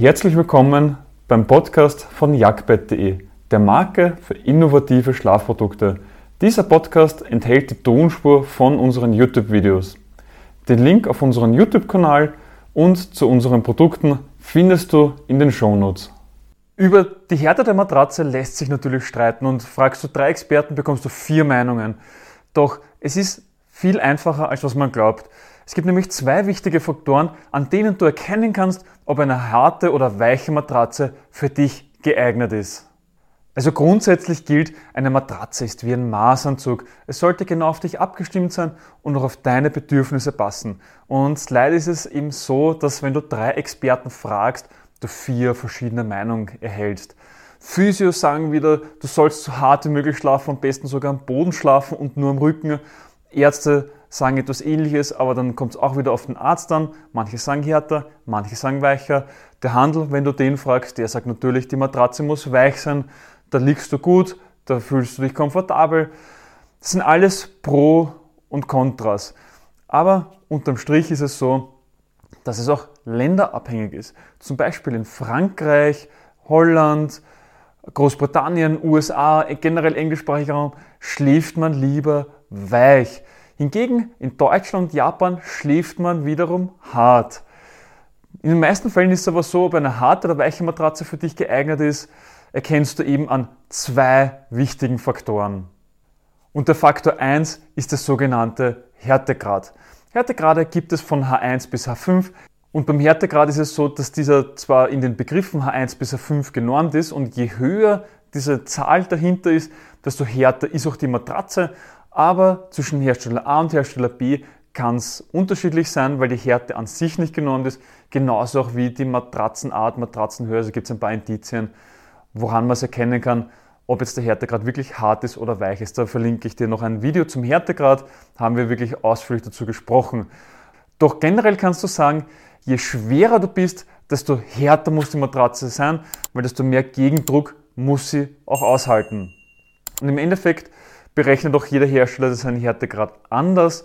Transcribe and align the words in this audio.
Herzlich 0.00 0.36
willkommen 0.36 0.96
beim 1.26 1.48
Podcast 1.48 2.04
von 2.04 2.32
jagdbett.de, 2.32 3.18
der 3.50 3.58
Marke 3.58 4.16
für 4.22 4.34
innovative 4.34 5.12
Schlafprodukte. 5.12 5.98
Dieser 6.40 6.62
Podcast 6.62 7.26
enthält 7.26 7.72
die 7.72 7.82
Tonspur 7.82 8.44
von 8.44 8.78
unseren 8.78 9.12
YouTube-Videos. 9.12 9.96
Den 10.68 10.78
Link 10.84 11.08
auf 11.08 11.20
unseren 11.20 11.52
YouTube-Kanal 11.52 12.34
und 12.74 13.12
zu 13.12 13.28
unseren 13.28 13.64
Produkten 13.64 14.20
findest 14.38 14.92
du 14.92 15.14
in 15.26 15.40
den 15.40 15.50
Shownotes. 15.50 16.12
Über 16.76 17.04
die 17.28 17.34
Härte 17.34 17.64
der 17.64 17.74
Matratze 17.74 18.22
lässt 18.22 18.56
sich 18.56 18.68
natürlich 18.68 19.02
streiten 19.02 19.46
und 19.46 19.64
fragst 19.64 20.04
du 20.04 20.06
drei 20.06 20.28
Experten, 20.28 20.76
bekommst 20.76 21.04
du 21.06 21.08
vier 21.08 21.42
Meinungen. 21.42 21.96
Doch 22.54 22.78
es 23.00 23.16
ist 23.16 23.42
viel 23.66 23.98
einfacher, 23.98 24.48
als 24.48 24.62
was 24.62 24.76
man 24.76 24.92
glaubt. 24.92 25.28
Es 25.68 25.74
gibt 25.74 25.84
nämlich 25.84 26.10
zwei 26.10 26.46
wichtige 26.46 26.80
Faktoren, 26.80 27.28
an 27.52 27.68
denen 27.68 27.98
du 27.98 28.06
erkennen 28.06 28.54
kannst, 28.54 28.86
ob 29.04 29.18
eine 29.18 29.52
harte 29.52 29.92
oder 29.92 30.18
weiche 30.18 30.50
Matratze 30.50 31.12
für 31.30 31.50
dich 31.50 31.92
geeignet 32.00 32.54
ist. 32.54 32.88
Also 33.54 33.72
grundsätzlich 33.72 34.46
gilt, 34.46 34.72
eine 34.94 35.10
Matratze 35.10 35.66
ist 35.66 35.84
wie 35.84 35.92
ein 35.92 36.08
Maßanzug. 36.08 36.86
Es 37.06 37.18
sollte 37.18 37.44
genau 37.44 37.68
auf 37.68 37.80
dich 37.80 38.00
abgestimmt 38.00 38.50
sein 38.50 38.70
und 39.02 39.14
auch 39.18 39.24
auf 39.24 39.36
deine 39.36 39.68
Bedürfnisse 39.68 40.32
passen. 40.32 40.80
Und 41.06 41.50
leider 41.50 41.76
ist 41.76 41.86
es 41.86 42.06
eben 42.06 42.30
so, 42.30 42.72
dass 42.72 43.02
wenn 43.02 43.12
du 43.12 43.20
drei 43.20 43.50
Experten 43.50 44.08
fragst, 44.08 44.70
du 45.00 45.06
vier 45.06 45.54
verschiedene 45.54 46.02
Meinungen 46.02 46.50
erhältst. 46.62 47.14
Physios 47.60 48.20
sagen 48.20 48.52
wieder, 48.52 48.78
du 48.78 49.06
sollst 49.06 49.44
so 49.44 49.58
hart 49.58 49.84
wie 49.84 49.90
möglich 49.90 50.16
schlafen, 50.16 50.52
am 50.52 50.60
besten 50.60 50.86
sogar 50.86 51.10
am 51.10 51.26
Boden 51.26 51.52
schlafen 51.52 51.98
und 51.98 52.16
nur 52.16 52.30
am 52.30 52.38
Rücken. 52.38 52.80
Ärzte 53.30 53.90
sagen 54.08 54.38
etwas 54.38 54.60
ähnliches, 54.60 55.12
aber 55.12 55.34
dann 55.34 55.54
kommt 55.56 55.74
es 55.74 55.80
auch 55.80 55.96
wieder 55.96 56.12
auf 56.12 56.26
den 56.26 56.36
Arzt 56.36 56.72
an. 56.72 56.90
Manche 57.12 57.38
sagen 57.38 57.62
härter, 57.62 58.06
manche 58.24 58.56
sagen 58.56 58.80
weicher. 58.80 59.26
Der 59.62 59.74
Handel, 59.74 60.10
wenn 60.10 60.24
du 60.24 60.32
den 60.32 60.56
fragst, 60.56 60.98
der 60.98 61.08
sagt 61.08 61.26
natürlich, 61.26 61.68
die 61.68 61.76
Matratze 61.76 62.22
muss 62.22 62.50
weich 62.50 62.80
sein, 62.80 63.04
da 63.50 63.58
liegst 63.58 63.92
du 63.92 63.98
gut, 63.98 64.36
da 64.64 64.80
fühlst 64.80 65.18
du 65.18 65.22
dich 65.22 65.34
komfortabel. 65.34 66.10
Das 66.80 66.92
sind 66.92 67.02
alles 67.02 67.46
Pro 67.62 68.12
und 68.48 68.66
Kontras. 68.66 69.34
Aber 69.88 70.32
unterm 70.48 70.76
Strich 70.76 71.10
ist 71.10 71.20
es 71.20 71.38
so, 71.38 71.74
dass 72.44 72.58
es 72.58 72.68
auch 72.68 72.88
länderabhängig 73.04 73.92
ist. 73.92 74.14
Zum 74.38 74.56
Beispiel 74.56 74.94
in 74.94 75.04
Frankreich, 75.04 76.08
Holland, 76.48 77.22
Großbritannien, 77.92 78.78
USA, 78.82 79.46
generell 79.60 79.96
englischsprachiger 79.96 80.54
Raum, 80.54 80.72
schläft 80.98 81.56
man 81.56 81.72
lieber 81.72 82.26
weich. 82.50 83.22
Hingegen 83.58 84.12
in 84.20 84.36
Deutschland 84.36 84.84
und 84.84 84.94
Japan 84.94 85.40
schläft 85.42 85.98
man 85.98 86.24
wiederum 86.24 86.70
hart. 86.92 87.42
In 88.40 88.50
den 88.50 88.60
meisten 88.60 88.88
Fällen 88.88 89.10
ist 89.10 89.22
es 89.22 89.28
aber 89.28 89.42
so, 89.42 89.64
ob 89.64 89.74
eine 89.74 89.98
harte 89.98 90.28
oder 90.28 90.38
weiche 90.38 90.62
Matratze 90.62 91.04
für 91.04 91.16
dich 91.16 91.34
geeignet 91.34 91.80
ist, 91.80 92.08
erkennst 92.52 93.00
du 93.00 93.02
eben 93.02 93.28
an 93.28 93.48
zwei 93.68 94.46
wichtigen 94.50 95.00
Faktoren. 95.00 95.66
Und 96.52 96.68
der 96.68 96.76
Faktor 96.76 97.18
1 97.18 97.60
ist 97.74 97.90
der 97.90 97.98
sogenannte 97.98 98.84
Härtegrad. 98.94 99.74
Härtegrade 100.10 100.64
gibt 100.64 100.92
es 100.92 101.00
von 101.00 101.24
H1 101.24 101.68
bis 101.68 101.88
H5. 101.88 102.30
Und 102.70 102.86
beim 102.86 103.00
Härtegrad 103.00 103.48
ist 103.48 103.58
es 103.58 103.74
so, 103.74 103.88
dass 103.88 104.12
dieser 104.12 104.54
zwar 104.54 104.88
in 104.88 105.00
den 105.00 105.16
Begriffen 105.16 105.62
H1 105.62 105.98
bis 105.98 106.14
H5 106.14 106.52
genormt 106.52 106.94
ist 106.94 107.10
und 107.10 107.34
je 107.34 107.50
höher 107.58 108.04
diese 108.34 108.64
Zahl 108.64 109.04
dahinter 109.04 109.50
ist, 109.50 109.72
desto 110.04 110.24
härter 110.24 110.70
ist 110.70 110.86
auch 110.86 110.96
die 110.96 111.08
Matratze. 111.08 111.74
Aber 112.18 112.66
zwischen 112.72 113.00
Hersteller 113.00 113.46
A 113.46 113.60
und 113.60 113.72
Hersteller 113.72 114.08
B 114.08 114.42
kann 114.72 114.96
es 114.96 115.20
unterschiedlich 115.20 115.88
sein, 115.88 116.18
weil 116.18 116.26
die 116.26 116.36
Härte 116.36 116.74
an 116.74 116.88
sich 116.88 117.16
nicht 117.16 117.32
genormt 117.32 117.64
ist. 117.68 117.80
Genauso 118.10 118.60
auch 118.60 118.74
wie 118.74 118.90
die 118.90 119.04
Matratzenart, 119.04 119.98
Matratzenhöhe. 119.98 120.56
Also 120.56 120.72
gibt 120.72 120.88
es 120.88 120.90
ein 120.90 120.98
paar 120.98 121.12
Indizien, 121.12 121.70
woran 122.34 122.64
man 122.64 122.72
es 122.72 122.82
erkennen 122.82 123.20
kann, 123.20 123.50
ob 123.86 124.00
jetzt 124.00 124.16
der 124.16 124.24
Härtegrad 124.24 124.66
wirklich 124.66 124.98
hart 124.98 125.22
ist 125.22 125.38
oder 125.38 125.60
weich 125.60 125.80
ist. 125.80 125.96
Da 125.96 126.06
verlinke 126.06 126.48
ich 126.48 126.56
dir 126.56 126.66
noch 126.66 126.82
ein 126.82 127.02
Video 127.02 127.24
zum 127.24 127.44
Härtegrad, 127.44 128.04
haben 128.36 128.56
wir 128.56 128.68
wirklich 128.68 129.04
ausführlich 129.04 129.44
dazu 129.44 129.64
gesprochen. 129.64 130.26
Doch 130.98 131.20
generell 131.20 131.56
kannst 131.56 131.84
du 131.84 131.86
sagen, 131.86 132.24
je 132.64 132.78
schwerer 132.78 133.38
du 133.38 133.46
bist, 133.46 133.86
desto 134.10 134.38
härter 134.38 134.90
muss 134.90 135.10
die 135.10 135.18
Matratze 135.18 135.68
sein, 135.68 136.00
weil 136.32 136.42
desto 136.42 136.64
mehr 136.64 136.82
Gegendruck 136.82 137.54
muss 137.76 138.10
sie 138.10 138.34
auch 138.44 138.62
aushalten. 138.62 139.32
Und 140.02 140.08
im 140.08 140.18
Endeffekt 140.18 140.68
berechnet 141.14 141.54
auch 141.54 141.66
jeder 141.66 141.86
Hersteller 141.86 142.34
seinen 142.34 142.60
Härtegrad 142.60 143.14
anders. 143.30 143.84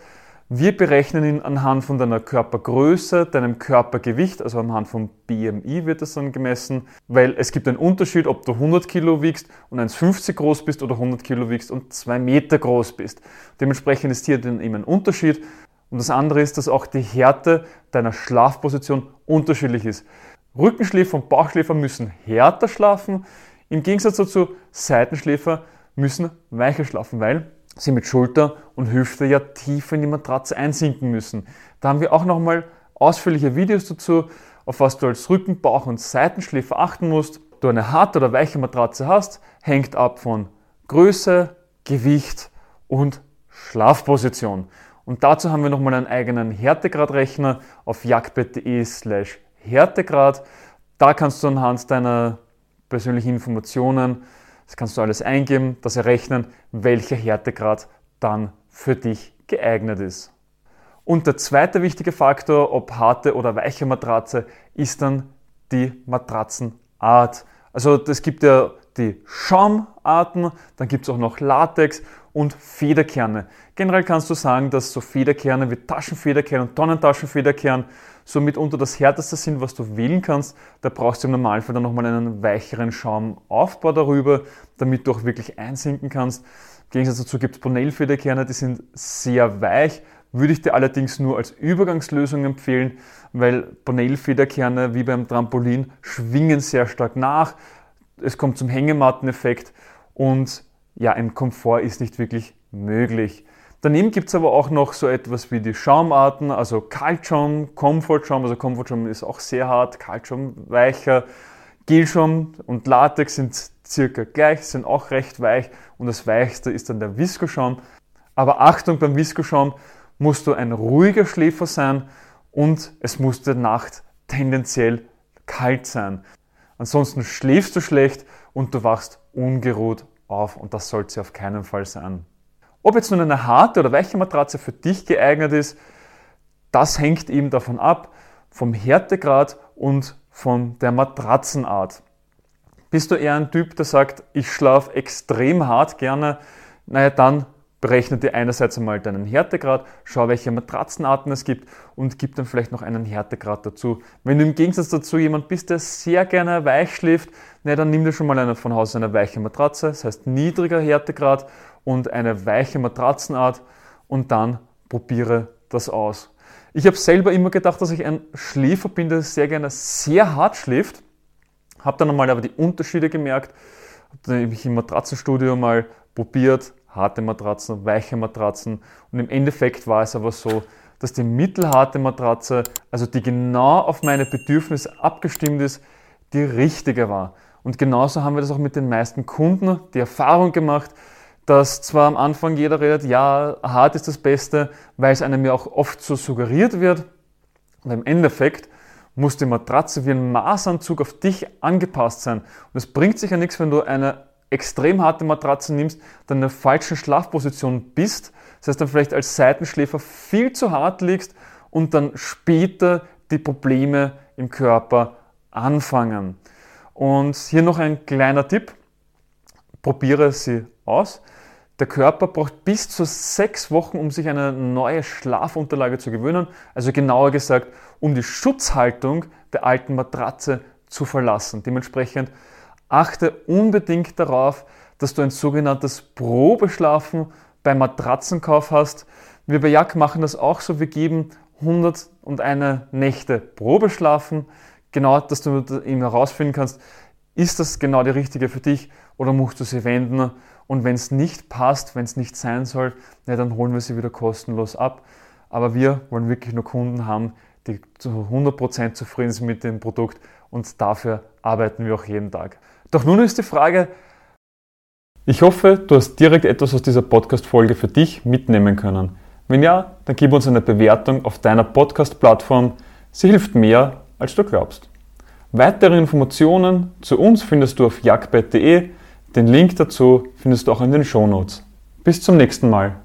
Wir 0.49 0.75
berechnen 0.75 1.23
ihn 1.23 1.41
anhand 1.41 1.83
von 1.83 1.97
deiner 1.97 2.19
Körpergröße, 2.19 3.25
deinem 3.25 3.57
Körpergewicht, 3.57 4.41
also 4.41 4.59
anhand 4.59 4.87
von 4.87 5.09
BMI 5.25 5.85
wird 5.85 6.01
das 6.01 6.13
dann 6.13 6.31
gemessen, 6.31 6.87
weil 7.07 7.33
es 7.37 7.51
gibt 7.51 7.67
einen 7.67 7.77
Unterschied, 7.77 8.27
ob 8.27 8.45
du 8.45 8.51
100 8.51 8.87
Kilo 8.87 9.21
wiegst 9.21 9.47
und 9.69 9.79
1,50 9.79 10.33
groß 10.33 10.65
bist 10.65 10.83
oder 10.83 10.95
100 10.95 11.23
Kilo 11.23 11.49
wiegst 11.49 11.71
und 11.71 11.93
2 11.93 12.19
Meter 12.19 12.59
groß 12.59 12.97
bist. 12.97 13.21
Dementsprechend 13.59 14.11
ist 14.11 14.25
hier 14.25 14.39
dann 14.39 14.61
eben 14.61 14.75
ein 14.75 14.83
Unterschied. 14.83 15.43
Und 15.89 15.99
das 15.99 16.09
andere 16.09 16.41
ist, 16.41 16.57
dass 16.57 16.67
auch 16.67 16.87
die 16.87 17.01
Härte 17.01 17.65
deiner 17.91 18.13
Schlafposition 18.13 19.07
unterschiedlich 19.25 19.85
ist. 19.85 20.05
Rückenschläfer 20.57 21.17
und 21.17 21.29
Bauchschläfer 21.29 21.73
müssen 21.73 22.11
härter 22.25 22.67
schlafen. 22.67 23.25
Im 23.69 23.81
Gegensatz 23.81 24.17
dazu, 24.17 24.49
Seitenschläfer 24.71 25.63
müssen 25.95 26.31
weicher 26.49 26.85
schlafen, 26.85 27.19
weil 27.19 27.51
sie 27.75 27.91
mit 27.91 28.05
Schulter 28.05 28.57
und 28.75 28.91
Hüfte 28.91 29.25
ja 29.25 29.39
tiefer 29.39 29.95
in 29.95 30.01
die 30.01 30.07
Matratze 30.07 30.55
einsinken 30.57 31.11
müssen. 31.11 31.47
Da 31.79 31.89
haben 31.89 32.01
wir 32.01 32.13
auch 32.13 32.25
nochmal 32.25 32.65
ausführliche 32.93 33.55
Videos 33.55 33.87
dazu, 33.87 34.29
auf 34.65 34.79
was 34.79 34.97
du 34.97 35.07
als 35.07 35.29
Rücken-, 35.29 35.61
Bauch- 35.61 35.87
und 35.87 35.99
Seitenschläfer 35.99 36.79
achten 36.79 37.09
musst. 37.09 37.39
Du 37.59 37.69
eine 37.69 37.91
harte 37.91 38.19
oder 38.19 38.31
weiche 38.31 38.59
Matratze 38.59 39.07
hast, 39.07 39.41
hängt 39.61 39.95
ab 39.95 40.19
von 40.19 40.49
Größe, 40.87 41.55
Gewicht 41.83 42.51
und 42.87 43.21
Schlafposition. 43.49 44.67
Und 45.05 45.23
dazu 45.23 45.51
haben 45.51 45.63
wir 45.63 45.69
nochmal 45.69 45.93
einen 45.93 46.07
eigenen 46.07 46.51
Härtegradrechner 46.51 47.59
auf 47.85 48.05
jagdbett.de 48.05 48.83
slash 48.85 49.39
Härtegrad. 49.55 50.43
Da 50.97 51.13
kannst 51.13 51.43
du 51.43 51.47
anhand 51.47 51.89
deiner 51.91 52.39
persönlichen 52.87 53.29
Informationen 53.29 54.23
das 54.73 54.77
kannst 54.77 54.97
du 54.97 55.01
alles 55.03 55.21
eingeben, 55.21 55.77
das 55.81 55.97
errechnen, 55.97 56.47
welcher 56.71 57.15
Härtegrad 57.15 57.87
dann 58.19 58.51
für 58.69 58.95
dich 58.95 59.31
geeignet 59.45 59.99
ist. 59.99 60.33
Und 61.05 61.27
der 61.27 61.37
zweite 61.37 61.83
wichtige 61.83 62.11
Faktor, 62.11 62.73
ob 62.73 62.93
harte 62.93 63.35
oder 63.35 63.55
weiche 63.55 63.85
Matratze, 63.85 64.47
ist 64.73 65.03
dann 65.03 65.29
die 65.71 65.91
Matratzenart. 66.07 67.45
Also 67.71 68.03
es 68.03 68.23
gibt 68.23 68.41
ja 68.41 68.71
die 68.97 69.21
Schaumarten, 69.27 70.51
dann 70.77 70.87
gibt 70.87 71.03
es 71.03 71.09
auch 71.09 71.19
noch 71.19 71.39
Latex 71.39 72.01
und 72.31 72.53
Federkerne. 72.53 73.45
Generell 73.75 74.03
kannst 74.03 74.31
du 74.31 74.33
sagen, 74.33 74.71
dass 74.71 74.91
so 74.91 75.01
Federkerne 75.01 75.69
wie 75.69 75.75
Taschenfederkern 75.75 76.61
und 76.61 76.75
Tonnentaschenfederkern 76.75 77.85
so 78.25 78.41
mitunter 78.41 78.77
das 78.77 78.99
härteste 78.99 79.35
sind, 79.35 79.61
was 79.61 79.73
du 79.73 79.97
wählen 79.97 80.21
kannst. 80.21 80.57
Da 80.81 80.89
brauchst 80.89 81.23
du 81.23 81.27
im 81.27 81.31
Normalfall 81.31 81.73
dann 81.73 81.83
nochmal 81.83 82.05
einen 82.05 82.41
weicheren 82.41 82.91
Schaumaufbau 82.91 83.91
darüber, 83.91 84.41
damit 84.77 85.07
du 85.07 85.11
auch 85.11 85.23
wirklich 85.23 85.59
einsinken 85.59 86.09
kannst. 86.09 86.43
Im 86.43 86.91
Gegensatz 86.91 87.17
dazu 87.17 87.39
gibt 87.39 87.55
es 87.55 87.61
Bonell-Federkerne, 87.61 88.45
die 88.45 88.53
sind 88.53 88.83
sehr 88.93 89.61
weich, 89.61 90.01
würde 90.31 90.53
ich 90.53 90.61
dir 90.61 90.73
allerdings 90.73 91.19
nur 91.19 91.37
als 91.37 91.51
Übergangslösung 91.51 92.43
empfehlen, 92.45 92.97
weil 93.33 93.63
Bonell-Federkerne 93.85 94.93
wie 94.93 95.03
beim 95.03 95.27
Trampolin 95.27 95.91
schwingen 96.01 96.59
sehr 96.59 96.87
stark 96.87 97.15
nach. 97.15 97.55
Es 98.21 98.37
kommt 98.37 98.57
zum 98.57 98.69
Hängematteneffekt 98.69 99.73
und 100.13 100.63
ja, 100.95 101.13
ein 101.13 101.33
Komfort 101.33 101.81
ist 101.81 102.01
nicht 102.01 102.19
wirklich 102.19 102.55
möglich. 102.71 103.45
Daneben 103.83 104.11
gibt 104.11 104.29
es 104.29 104.35
aber 104.35 104.53
auch 104.53 104.69
noch 104.69 104.93
so 104.93 105.09
etwas 105.09 105.51
wie 105.51 105.59
die 105.59 105.73
Schaumarten, 105.73 106.51
also 106.51 106.79
Kaltschaum, 106.79 107.75
Komfortschaum, 107.75 108.43
also 108.43 108.55
Komfortschaum 108.55 109.07
ist 109.07 109.23
auch 109.23 109.41
sehr 109.41 109.67
hart, 109.67 109.99
Kaltschaum 109.99 110.53
weicher, 110.69 111.25
Gelschaum 111.85 112.53
und 112.65 112.87
Latex 112.87 113.35
sind 113.35 113.71
circa 113.85 114.23
gleich, 114.23 114.61
sind 114.61 114.85
auch 114.85 115.11
recht 115.11 115.41
weich 115.41 115.69
und 115.97 116.07
das 116.07 116.25
weichste 116.25 116.71
ist 116.71 116.89
dann 116.89 117.01
der 117.01 117.17
Viskoschaum. 117.17 117.79
Aber 118.35 118.61
Achtung, 118.61 118.99
beim 118.99 119.17
Viskoschaum 119.17 119.73
musst 120.17 120.47
du 120.47 120.53
ein 120.53 120.71
ruhiger 120.71 121.25
Schläfer 121.25 121.67
sein 121.67 122.07
und 122.51 122.93
es 123.01 123.19
muss 123.19 123.41
der 123.41 123.55
Nacht 123.55 124.05
tendenziell 124.27 125.09
kalt 125.45 125.87
sein. 125.87 126.23
Ansonsten 126.77 127.25
schläfst 127.25 127.75
du 127.75 127.81
schlecht 127.81 128.25
und 128.53 128.73
du 128.73 128.85
wachst 128.85 129.19
ungeruht 129.33 130.05
auf 130.29 130.55
und 130.55 130.73
das 130.73 130.87
sollte 130.87 131.19
auf 131.19 131.33
keinen 131.33 131.65
Fall 131.65 131.85
sein. 131.85 132.25
Ob 132.83 132.95
jetzt 132.95 133.11
nun 133.11 133.21
eine 133.21 133.47
harte 133.47 133.79
oder 133.79 133.93
weiche 133.93 134.17
Matratze 134.17 134.57
für 134.57 134.73
dich 134.73 135.05
geeignet 135.05 135.53
ist, 135.53 135.77
das 136.71 136.99
hängt 136.99 137.29
eben 137.29 137.49
davon 137.49 137.79
ab, 137.79 138.13
vom 138.49 138.73
Härtegrad 138.73 139.57
und 139.75 140.17
von 140.29 140.77
der 140.79 140.91
Matratzenart. 140.91 142.03
Bist 142.91 143.09
du 143.09 143.15
eher 143.15 143.35
ein 143.35 143.51
Typ, 143.51 143.75
der 143.75 143.85
sagt, 143.85 144.23
ich 144.33 144.51
schlafe 144.51 144.93
extrem 144.95 145.65
hart 145.65 145.97
gerne, 145.97 146.39
naja, 146.85 147.09
dann 147.09 147.45
berechne 147.79 148.17
dir 148.17 148.33
einerseits 148.33 148.77
einmal 148.77 148.99
deinen 148.99 149.25
Härtegrad, 149.25 149.85
schau, 150.03 150.27
welche 150.27 150.51
Matratzenarten 150.51 151.31
es 151.31 151.43
gibt 151.43 151.67
und 151.95 152.17
gib 152.17 152.35
dann 152.35 152.45
vielleicht 152.45 152.71
noch 152.71 152.81
einen 152.81 153.03
Härtegrad 153.03 153.65
dazu. 153.65 154.01
Wenn 154.23 154.37
du 154.39 154.45
im 154.45 154.55
Gegensatz 154.55 154.89
dazu 154.89 155.17
jemand 155.17 155.49
bist, 155.49 155.69
der 155.69 155.79
sehr 155.79 156.25
gerne 156.25 156.63
weich 156.63 156.95
schläft, 156.95 157.29
na, 157.63 157.75
dann 157.75 157.89
nimm 157.89 158.05
dir 158.05 158.13
schon 158.13 158.27
mal 158.27 158.39
eine, 158.39 158.55
von 158.55 158.73
Haus 158.73 158.95
eine 158.95 159.11
weiche 159.11 159.41
Matratze, 159.41 159.87
das 159.87 160.05
heißt 160.05 160.27
niedriger 160.27 160.79
Härtegrad 160.79 161.45
und 161.83 162.11
eine 162.11 162.45
weiche 162.45 162.79
Matratzenart 162.79 163.61
und 164.07 164.31
dann 164.31 164.59
probiere 164.89 165.49
das 165.69 165.89
aus. 165.89 166.29
Ich 166.73 166.87
habe 166.87 166.97
selber 166.97 167.31
immer 167.31 167.49
gedacht, 167.49 167.81
dass 167.81 167.91
ich 167.91 168.05
ein 168.05 168.21
Schläfer 168.33 168.89
bin, 168.89 169.09
der 169.09 169.21
sehr 169.21 169.47
gerne 169.47 169.69
sehr 169.69 170.35
hart 170.35 170.55
schläft. 170.55 171.03
Habe 171.79 171.97
dann 171.97 172.09
einmal 172.09 172.29
aber 172.29 172.41
die 172.41 172.49
Unterschiede 172.49 173.09
gemerkt. 173.09 173.53
Habe 174.27 174.47
mich 174.47 174.65
im 174.65 174.75
Matratzenstudio 174.75 175.55
mal 175.55 175.85
probiert, 176.15 176.73
harte 176.89 177.21
Matratzen, 177.21 177.85
weiche 177.85 178.15
Matratzen. 178.15 178.81
Und 179.11 179.19
im 179.19 179.29
Endeffekt 179.29 179.87
war 179.87 180.03
es 180.03 180.15
aber 180.15 180.31
so, 180.31 180.63
dass 180.99 181.13
die 181.13 181.23
mittelharte 181.23 181.99
Matratze, 181.99 182.63
also 182.89 183.05
die 183.05 183.21
genau 183.21 183.79
auf 183.79 184.03
meine 184.03 184.25
Bedürfnisse 184.25 184.99
abgestimmt 184.99 185.61
ist, 185.61 185.83
die 186.33 186.43
richtige 186.43 187.09
war. 187.09 187.33
Und 187.61 187.77
genauso 187.77 188.23
haben 188.23 188.35
wir 188.35 188.41
das 188.41 188.51
auch 188.51 188.57
mit 188.57 188.75
den 188.75 188.89
meisten 188.89 189.25
Kunden 189.25 189.79
die 189.93 189.99
Erfahrung 189.99 190.51
gemacht, 190.51 190.91
dass 191.45 191.81
zwar 191.81 192.07
am 192.07 192.17
Anfang 192.17 192.55
jeder 192.55 192.79
redet, 192.79 193.03
ja, 193.03 193.57
hart 193.63 193.95
ist 193.95 194.07
das 194.07 194.17
Beste, 194.17 194.69
weil 194.97 195.11
es 195.11 195.21
einem 195.21 195.45
ja 195.45 195.53
auch 195.53 195.67
oft 195.67 196.01
so 196.01 196.15
suggeriert 196.15 196.79
wird, 196.79 197.05
aber 197.83 197.93
im 197.93 198.05
Endeffekt 198.05 198.69
muss 199.15 199.37
die 199.37 199.45
Matratze 199.45 200.05
wie 200.05 200.11
ein 200.11 200.31
Maßanzug 200.31 201.01
auf 201.01 201.19
dich 201.19 201.45
angepasst 201.61 202.21
sein. 202.21 202.39
Und 202.39 202.77
es 202.77 202.87
bringt 202.87 203.19
sich 203.19 203.31
ja 203.31 203.37
nichts, 203.37 203.59
wenn 203.59 203.69
du 203.69 203.81
eine 203.81 204.23
extrem 204.49 205.01
harte 205.01 205.25
Matratze 205.25 205.73
nimmst, 205.73 205.99
dann 206.27 206.37
in 206.37 206.41
der 206.41 206.49
falschen 206.49 206.95
Schlafposition 206.95 207.91
bist, 207.91 208.31
das 208.59 208.69
heißt 208.69 208.81
dann 208.81 208.87
vielleicht 208.87 209.13
als 209.13 209.35
Seitenschläfer 209.35 209.99
viel 209.99 210.53
zu 210.53 210.71
hart 210.71 211.01
liegst 211.01 211.35
und 211.69 211.93
dann 211.93 212.11
später 212.15 213.01
die 213.31 213.39
Probleme 213.39 214.13
im 214.37 214.49
Körper 214.49 215.17
anfangen. 215.51 216.37
Und 216.93 217.35
hier 217.35 217.63
noch 217.63 217.79
ein 217.79 218.05
kleiner 218.05 218.47
Tipp. 218.47 218.73
Probiere 219.81 220.31
sie 220.31 220.65
aus. 220.85 221.21
Der 221.79 221.87
Körper 221.87 222.27
braucht 222.27 222.65
bis 222.65 222.87
zu 222.87 223.03
sechs 223.03 223.71
Wochen, 223.71 223.97
um 223.97 224.11
sich 224.11 224.29
eine 224.29 224.51
neue 224.51 225.01
Schlafunterlage 225.01 225.97
zu 225.97 226.11
gewöhnen. 226.11 226.47
Also 226.75 226.91
genauer 226.91 227.31
gesagt, 227.31 227.67
um 227.99 228.13
die 228.13 228.23
Schutzhaltung 228.23 229.25
der 229.53 229.65
alten 229.65 229.95
Matratze 229.95 230.61
zu 230.87 231.05
verlassen. 231.05 231.63
Dementsprechend 231.63 232.31
achte 232.89 233.31
unbedingt 233.47 234.19
darauf, 234.19 234.65
dass 234.99 235.15
du 235.15 235.23
ein 235.23 235.31
sogenanntes 235.31 236.01
Probeschlafen 236.01 237.33
beim 237.63 237.79
Matratzenkauf 237.79 238.71
hast. 238.71 239.07
Wir 239.47 239.59
bei 239.59 239.69
Jack 239.69 239.95
machen 239.95 240.21
das 240.21 240.35
auch 240.35 240.61
so. 240.61 240.79
Wir 240.79 240.87
geben 240.87 241.31
101 241.59 242.81
Nächte 242.91 243.39
Probeschlafen. 243.39 244.45
Genau, 244.91 245.19
dass 245.19 245.41
du 245.41 245.63
eben 245.83 246.01
herausfinden 246.01 246.53
kannst, 246.53 246.79
ist 247.35 247.59
das 247.59 247.79
genau 247.79 248.03
die 248.03 248.11
richtige 248.11 248.47
für 248.47 248.59
dich 248.59 248.89
oder 249.17 249.33
musst 249.33 249.59
du 249.59 249.63
sie 249.63 249.83
wenden? 249.83 250.31
Und 250.67 250.83
wenn 250.83 250.95
es 250.95 251.11
nicht 251.11 251.49
passt, 251.49 251.95
wenn 251.95 252.05
es 252.05 252.17
nicht 252.17 252.35
sein 252.35 252.65
soll, 252.65 252.93
ja, 253.27 253.35
dann 253.35 253.55
holen 253.55 253.73
wir 253.73 253.81
sie 253.81 253.97
wieder 253.97 254.09
kostenlos 254.09 254.75
ab. 254.75 255.03
Aber 255.49 255.73
wir 255.73 256.01
wollen 256.09 256.29
wirklich 256.29 256.53
nur 256.53 256.63
Kunden 256.63 257.05
haben, 257.05 257.33
die 257.67 257.79
zu 257.97 258.27
100% 258.31 258.93
zufrieden 258.93 259.31
sind 259.31 259.45
mit 259.47 259.63
dem 259.63 259.79
Produkt 259.79 260.19
und 260.49 260.81
dafür 260.81 261.23
arbeiten 261.41 261.85
wir 261.85 261.95
auch 261.95 262.05
jeden 262.05 262.31
Tag. 262.31 262.59
Doch 262.91 263.03
nun 263.03 263.19
ist 263.19 263.37
die 263.37 263.43
Frage, 263.43 263.87
ich 265.25 265.41
hoffe, 265.41 265.77
du 265.77 265.95
hast 265.95 266.19
direkt 266.19 266.43
etwas 266.43 266.73
aus 266.73 266.81
dieser 266.81 267.01
Podcast-Folge 267.01 267.75
für 267.75 267.87
dich 267.87 268.25
mitnehmen 268.25 268.75
können. 268.75 269.17
Wenn 269.47 269.63
ja, 269.63 269.91
dann 270.05 270.15
gib 270.15 270.33
uns 270.33 270.47
eine 270.47 270.59
Bewertung 270.59 271.23
auf 271.23 271.39
deiner 271.39 271.63
Podcast-Plattform. 271.63 272.73
Sie 273.11 273.29
hilft 273.29 273.55
mehr, 273.55 274.01
als 274.19 274.35
du 274.35 274.43
glaubst. 274.43 274.89
Weitere 275.51 275.97
Informationen 275.97 276.91
zu 277.01 277.19
uns 277.19 277.41
findest 277.41 277.79
du 277.79 277.85
auf 277.85 278.03
jagdbett.de. 278.03 278.89
Den 279.35 279.47
Link 279.47 279.75
dazu 279.77 280.27
findest 280.35 280.67
du 280.67 280.71
auch 280.71 280.81
in 280.81 280.91
den 280.91 281.03
Shownotes. 281.03 281.65
Bis 282.03 282.21
zum 282.21 282.37
nächsten 282.37 282.69
Mal. 282.69 282.97